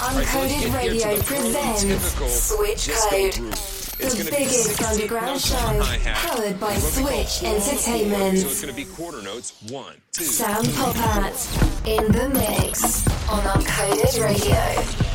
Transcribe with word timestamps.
Uncoded 0.00 0.72
Radio 0.74 1.20
presents 1.22 1.82
Switch 2.32 2.88
Code, 3.10 3.32
the 3.98 4.28
biggest 4.30 4.80
underground 4.80 5.40
show 5.40 5.82
powered 6.14 6.60
by 6.60 6.74
Switch 6.76 7.42
Entertainment. 7.42 8.38
So 8.38 8.46
it's 8.46 8.62
going 8.62 8.72
to 8.72 8.76
be 8.76 8.84
quarter 8.84 9.20
notes. 9.22 9.54
One, 9.70 9.96
two. 10.12 10.22
Sam 10.22 10.62
Popat 10.62 11.34
in 11.84 12.12
the 12.12 12.28
mix 12.28 13.08
on 13.28 13.42
Uncoded 13.42 14.22
Radio. 14.22 15.07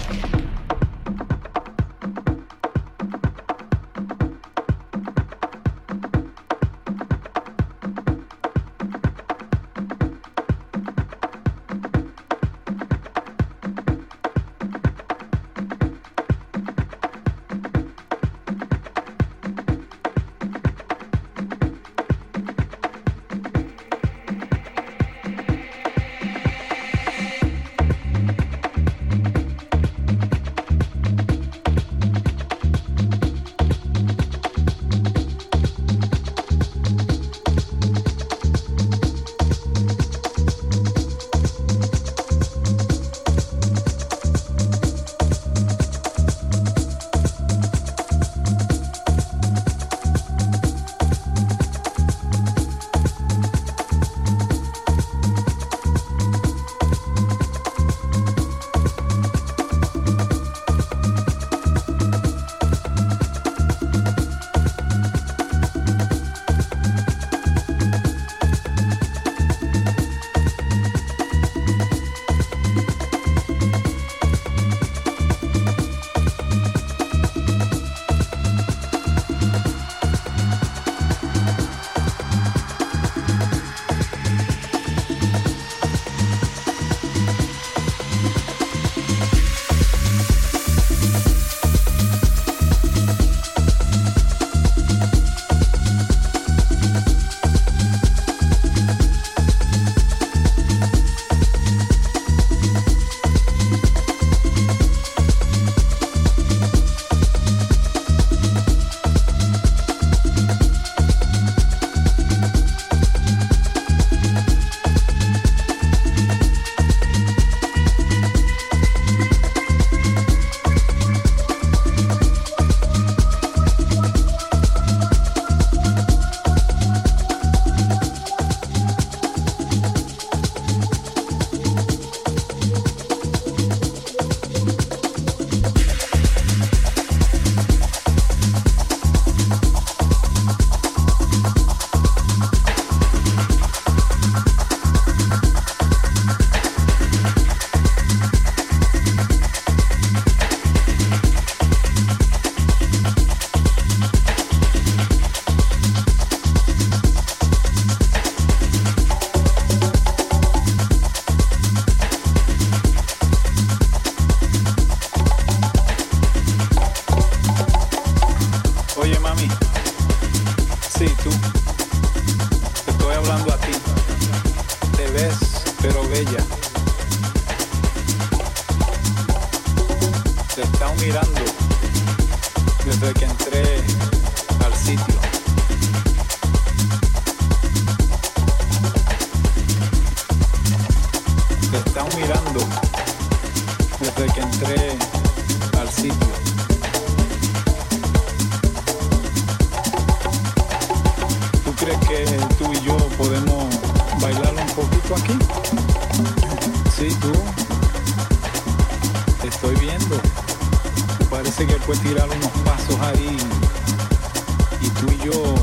Tú 215.06 215.12
y 215.12 215.26
yo 215.26 215.56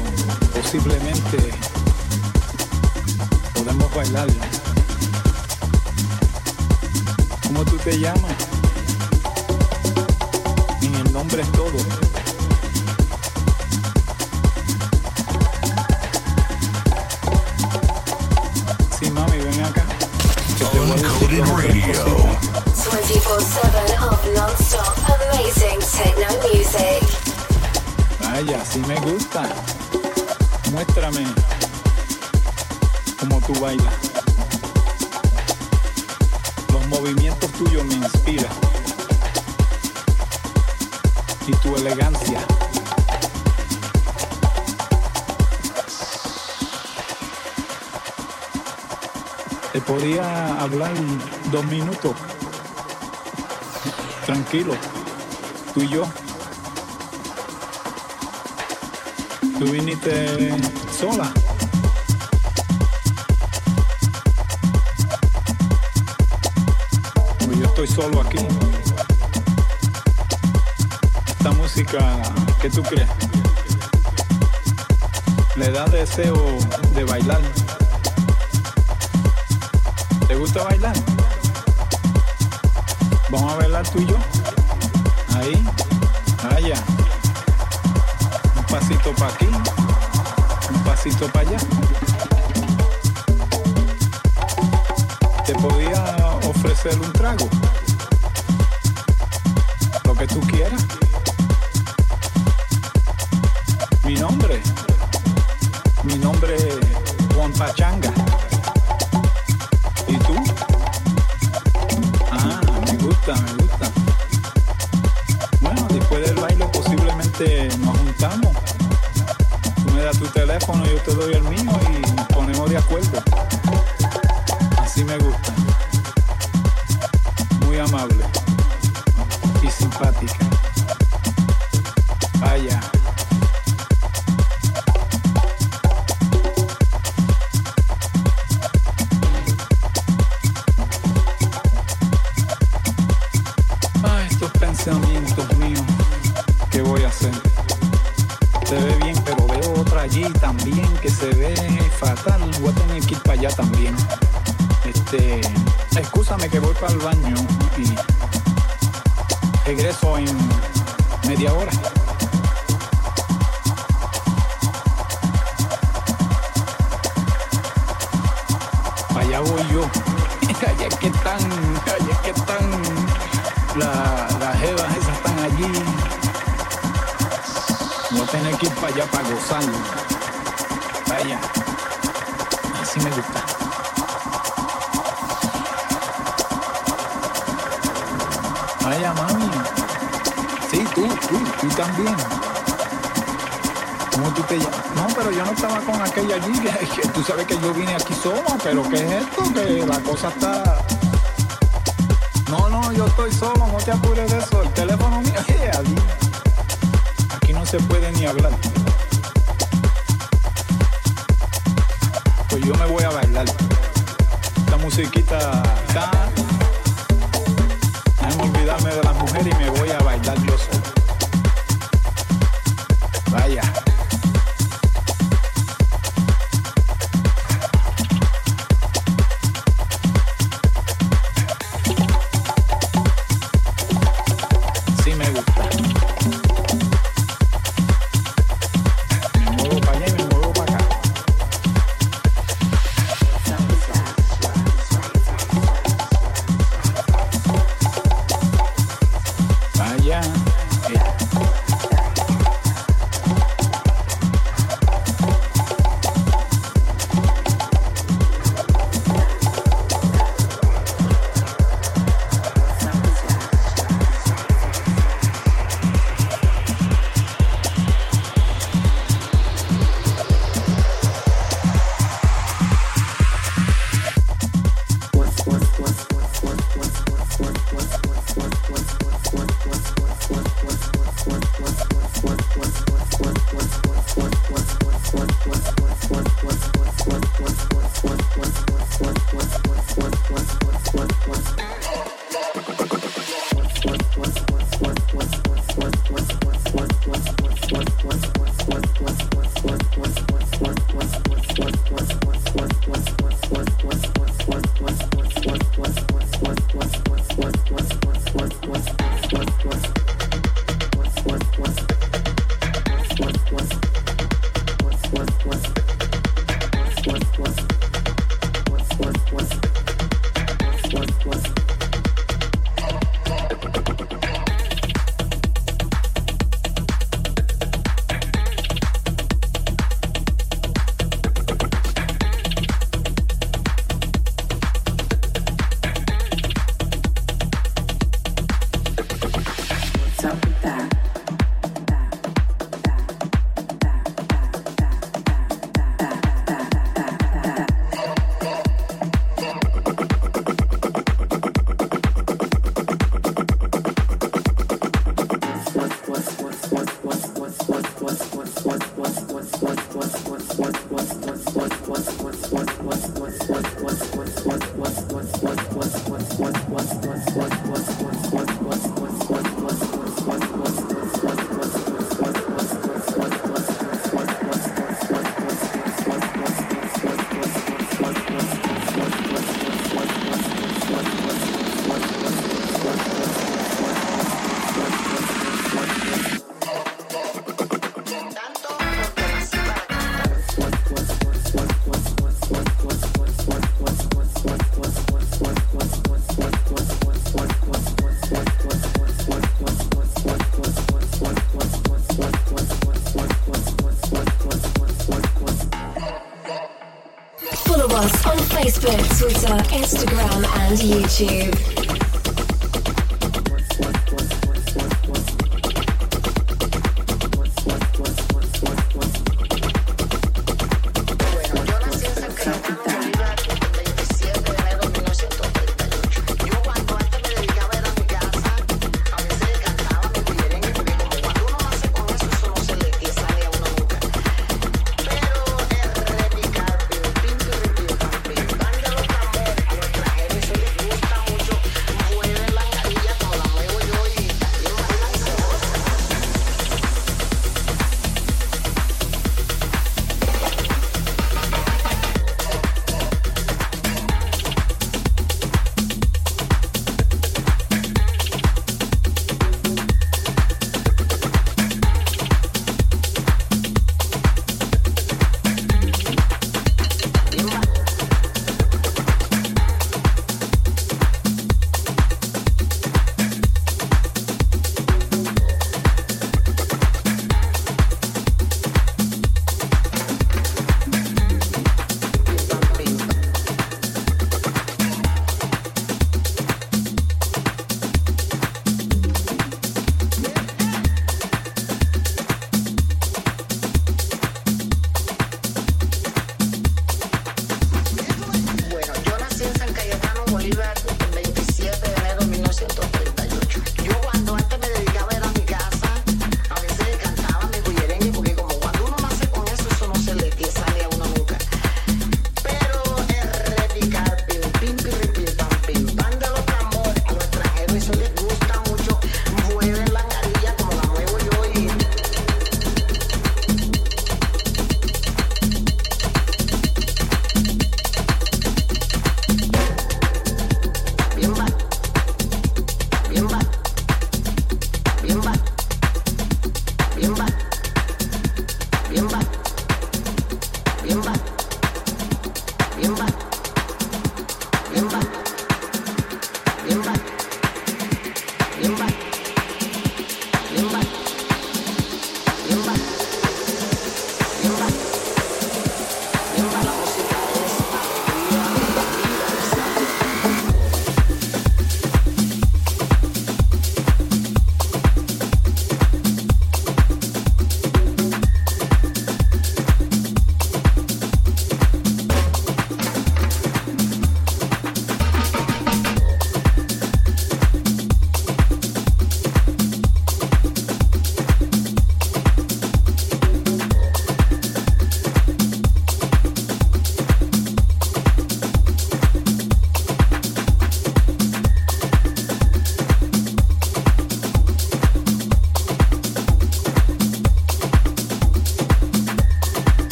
posiblemente 0.55 1.51
podemos 3.55 3.95
bailar. 3.95 4.29
¿Cómo 7.47 7.65
tú 7.65 7.77
te 7.79 7.99
llamas? 7.99 8.37
Ni 10.81 10.89
el 10.89 11.13
nombre 11.13 11.43
es 11.43 11.53
todo. 11.53 11.79
Sí, 18.99 19.11
mami, 19.11 19.39
ven 19.39 19.65
acá. 19.65 19.85
Que 20.59 20.65
te 20.65 20.79
voy 20.79 20.91
a 20.91 20.95
decir 20.95 21.07
Uncoded 21.09 21.45
Radio. 21.47 22.05
cositas. 22.05 22.71
24-7 22.91 24.11
of 24.11 24.35
non-stop 24.35 24.97
amazing 25.09 25.81
techno 25.81 26.29
music. 26.49 27.20
Vaya, 28.33 28.65
sí 28.65 28.79
me 28.87 28.95
gusta. 29.01 29.43
Muéstrame 30.71 31.27
cómo 33.19 33.41
tú 33.41 33.61
bailas. 33.61 33.93
Los 36.73 36.87
movimientos 36.87 37.51
tuyos 37.53 37.85
me 37.87 37.95
inspiran. 37.95 38.53
Y 41.49 41.53
tu 41.57 41.75
elegancia. 41.75 42.41
Te 49.73 49.81
podía 49.81 50.61
hablar 50.61 50.93
dos 51.51 51.65
minutos. 51.65 52.15
Tranquilo. 54.25 54.75
Tú 55.75 55.83
y 55.83 55.89
yo. 55.89 56.05
Tú 59.61 59.67
viniste 59.67 60.57
sola. 60.99 61.31
Pues 67.45 67.59
yo 67.59 67.67
estoy 67.67 67.87
solo 67.87 68.23
aquí. 68.23 68.39
esta 71.27 71.51
música, 71.53 71.99
¿qué 72.63 72.71
tú 72.71 72.83
crees? 72.83 73.07
Le 75.57 75.71
da 75.71 75.85
deseo 75.89 76.43
de 76.95 77.05
bailar. 77.05 77.43
¿Te 80.27 80.37
gusta 80.37 80.65
bailar? 80.65 80.97
Vamos 83.29 83.53
a 83.53 83.57
bailar 83.57 83.87
tú 83.91 84.01
y 84.01 84.07
yo. 84.07 84.17
Ahí, 85.37 85.63
allá. 86.57 87.00
Pasito 89.03 89.19
para 89.19 89.33
aquí, 89.33 89.47
un 89.47 90.85
pasito 90.85 91.29
para 91.29 91.49
allá. 91.49 91.59
Te 95.47 95.55
podía 95.55 96.17
ofrecer 96.47 97.01
un 97.01 97.11
trago. 97.15 97.49
Lo 100.05 100.15
que 100.15 100.27
tú 100.27 100.41
quieras. 100.41 100.85
Mi 104.05 104.17
nombre. 104.17 104.61
Mi 106.05 106.17
nombre 106.17 106.59
Juan 107.35 107.53
Pachanga. 107.55 108.13
¿Y 110.09 110.17
tú? 110.19 110.35
Ah, 112.31 112.61
me 112.85 112.99
gusta, 112.99 113.35
me 113.35 113.53
gusta. 113.63 113.91
Bueno, 115.63 115.89
después 115.89 116.21
del 116.27 116.35
baile 116.35 116.67
posiblemente 116.67 117.71
nos 117.79 117.97
juntamos. 117.97 118.50
Das 120.11 120.19
tu 120.19 120.27
teléfono, 120.27 120.85
yo 120.87 121.01
te 121.03 121.15
doy 121.15 121.35
el 121.35 121.43
mío 121.45 121.71
y 121.89 122.17
nos 122.17 122.27
ponemos 122.27 122.69
de 122.69 122.79
acuerdo. 122.79 123.23
Así 124.83 125.05
me 125.05 125.17
gusta. 125.19 125.53
Muy 127.65 127.79
amable 127.79 128.25
y 129.63 129.71
simpática. 129.71 130.60
Se 151.21 151.29
ve 151.35 151.55
fatal. 151.99 152.41
Voy 152.61 152.71
a 152.71 152.75
tener 152.75 153.03
que 153.03 153.15
ir 153.15 153.21
para 153.21 153.39
allá 153.39 153.51
también. 153.51 153.80
Solo, 198.23 198.43
pero 198.63 198.83
¿qué 198.89 198.97
es 198.97 199.13
esto? 199.13 199.43
Que 199.55 199.87
la 199.87 199.99
cosa 200.01 200.29
está... 200.29 200.85
No, 202.51 202.69
no, 202.69 202.93
yo 202.93 203.07
estoy 203.07 203.33
solo, 203.33 203.67
no 203.67 203.79
te 203.79 203.93
apures 203.93 204.31
de 204.31 204.39
eso. 204.39 204.63
El 204.63 204.71
teléfono 204.71 205.21
mío. 205.21 205.33
Aquí 207.37 207.53
no 207.53 207.65
se 207.65 207.79
puede 207.81 208.13
ni 208.13 208.27
hablar. 208.27 208.53
And 410.71 410.79
YouTube. 410.79 411.70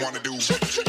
wanna 0.00 0.20
do. 0.20 0.87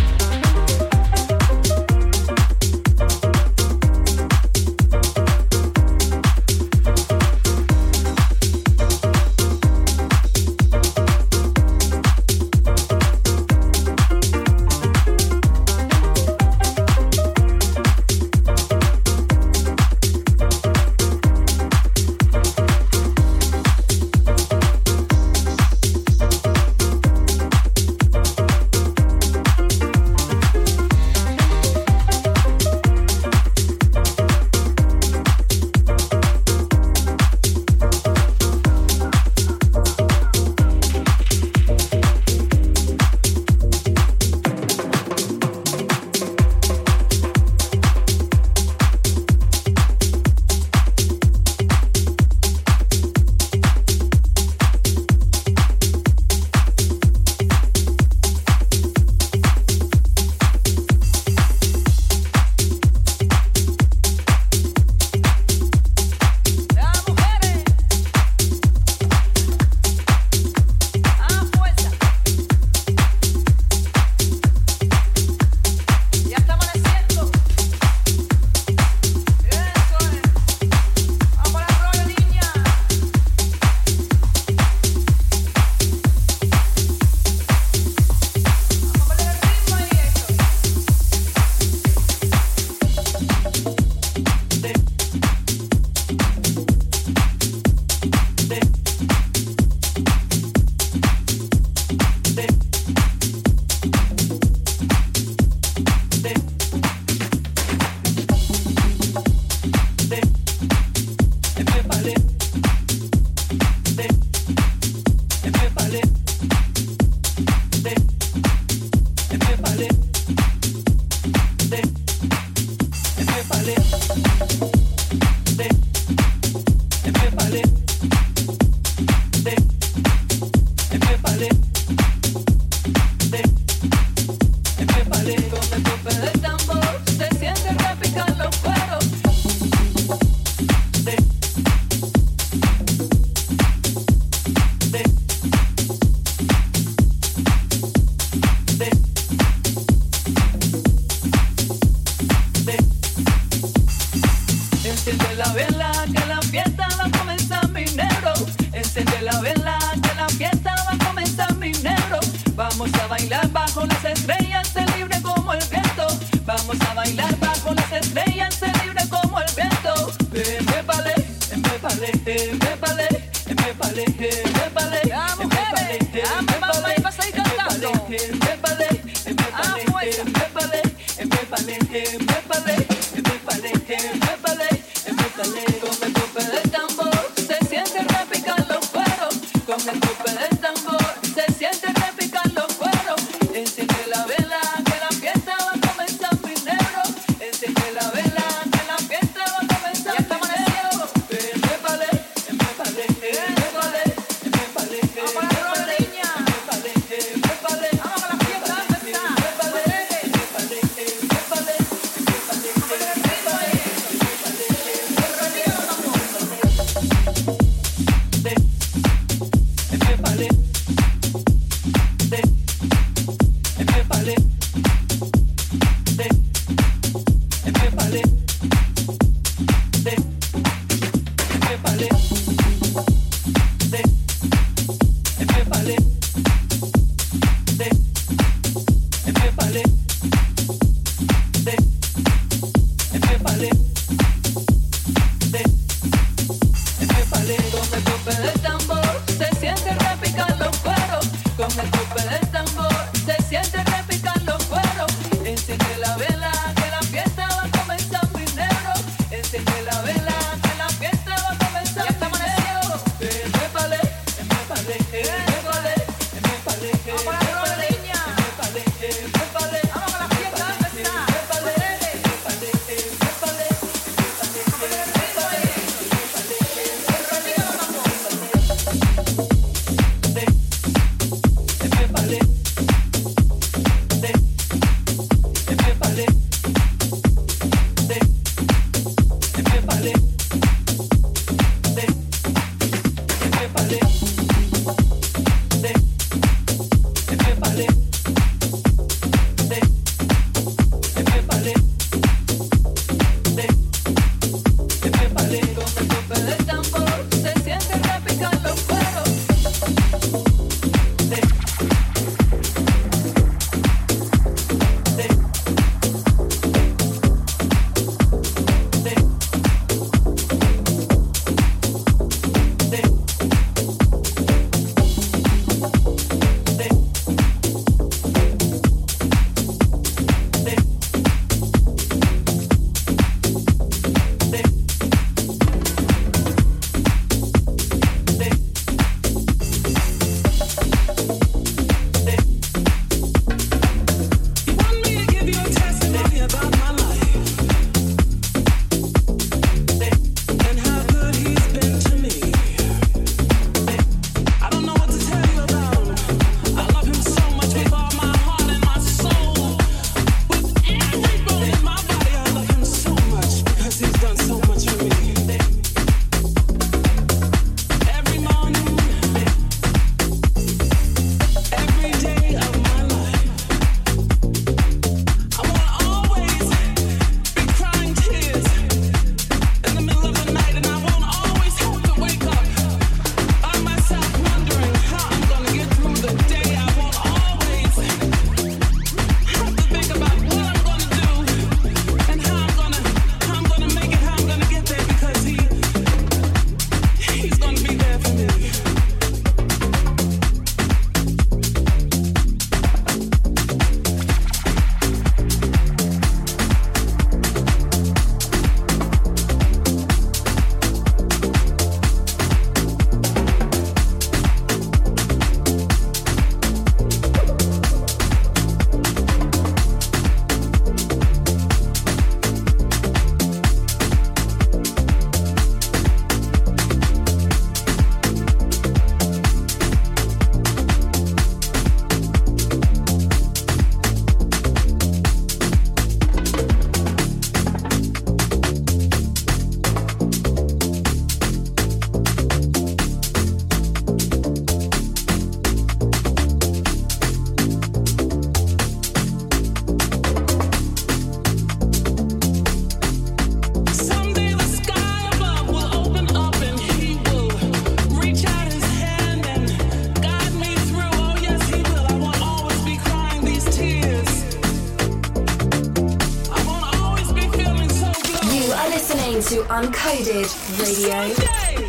Uncoded 469.75 470.47
Radio. 470.79 471.84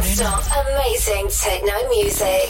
24 0.00 0.08
7 0.08 0.08
of 0.08 0.18
non 0.18 0.42
stop 0.42 0.66
amazing 0.66 1.28
techno 1.28 1.88
music. 1.90 2.49